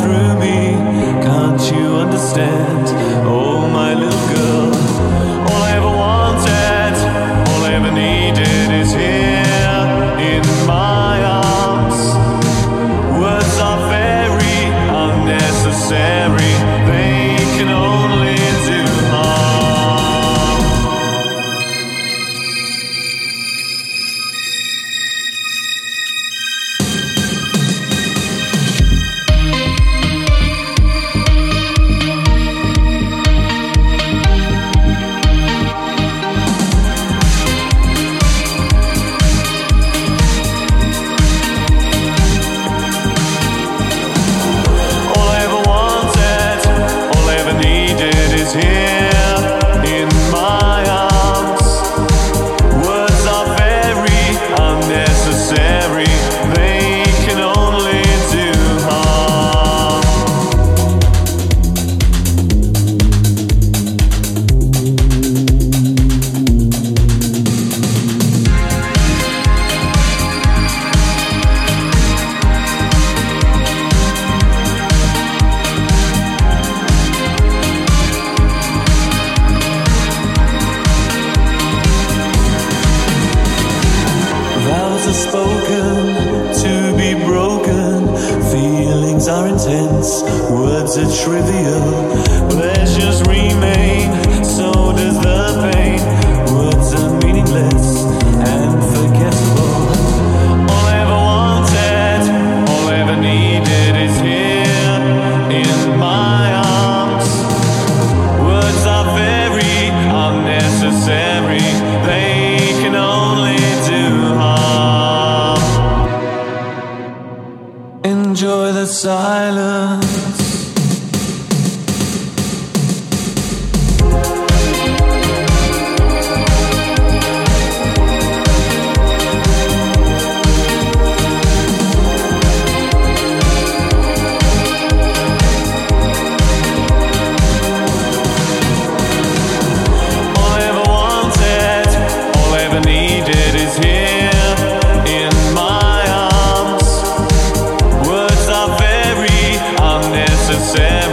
through 0.00 0.38
me. 0.38 0.74
Can't 1.22 1.60
you 1.72 1.96
understand? 1.96 2.86
Oh, 3.26 3.68
my 3.68 3.94
little 3.94 4.26
girl. 4.34 4.70
All 5.48 5.62
I 5.62 5.72
ever 5.76 5.92
wanted, 6.04 6.94
all 7.50 7.64
I 7.64 7.72
ever 7.74 7.92
needed 7.92 8.68
is 8.82 8.92
here 8.92 9.76
in 10.32 10.42
my 10.66 11.22
arms. 11.24 12.00
Words 13.20 13.58
are 13.60 13.80
very 13.88 14.60
unnecessary. 15.04 16.71
are 89.42 89.48
intense, 89.48 90.22
words 90.50 90.96
are 90.96 91.24
trivial. 91.24 92.48
Pleasures 92.50 93.22
remain, 93.22 94.12
so 94.44 94.92
does 94.92 95.18
the 95.20 95.70
pain. 95.72 96.00
Words 96.54 96.94
are 96.94 97.18
meaningless. 97.20 98.01
the 118.82 118.88
silence. 118.88 120.11
it's 150.64 151.11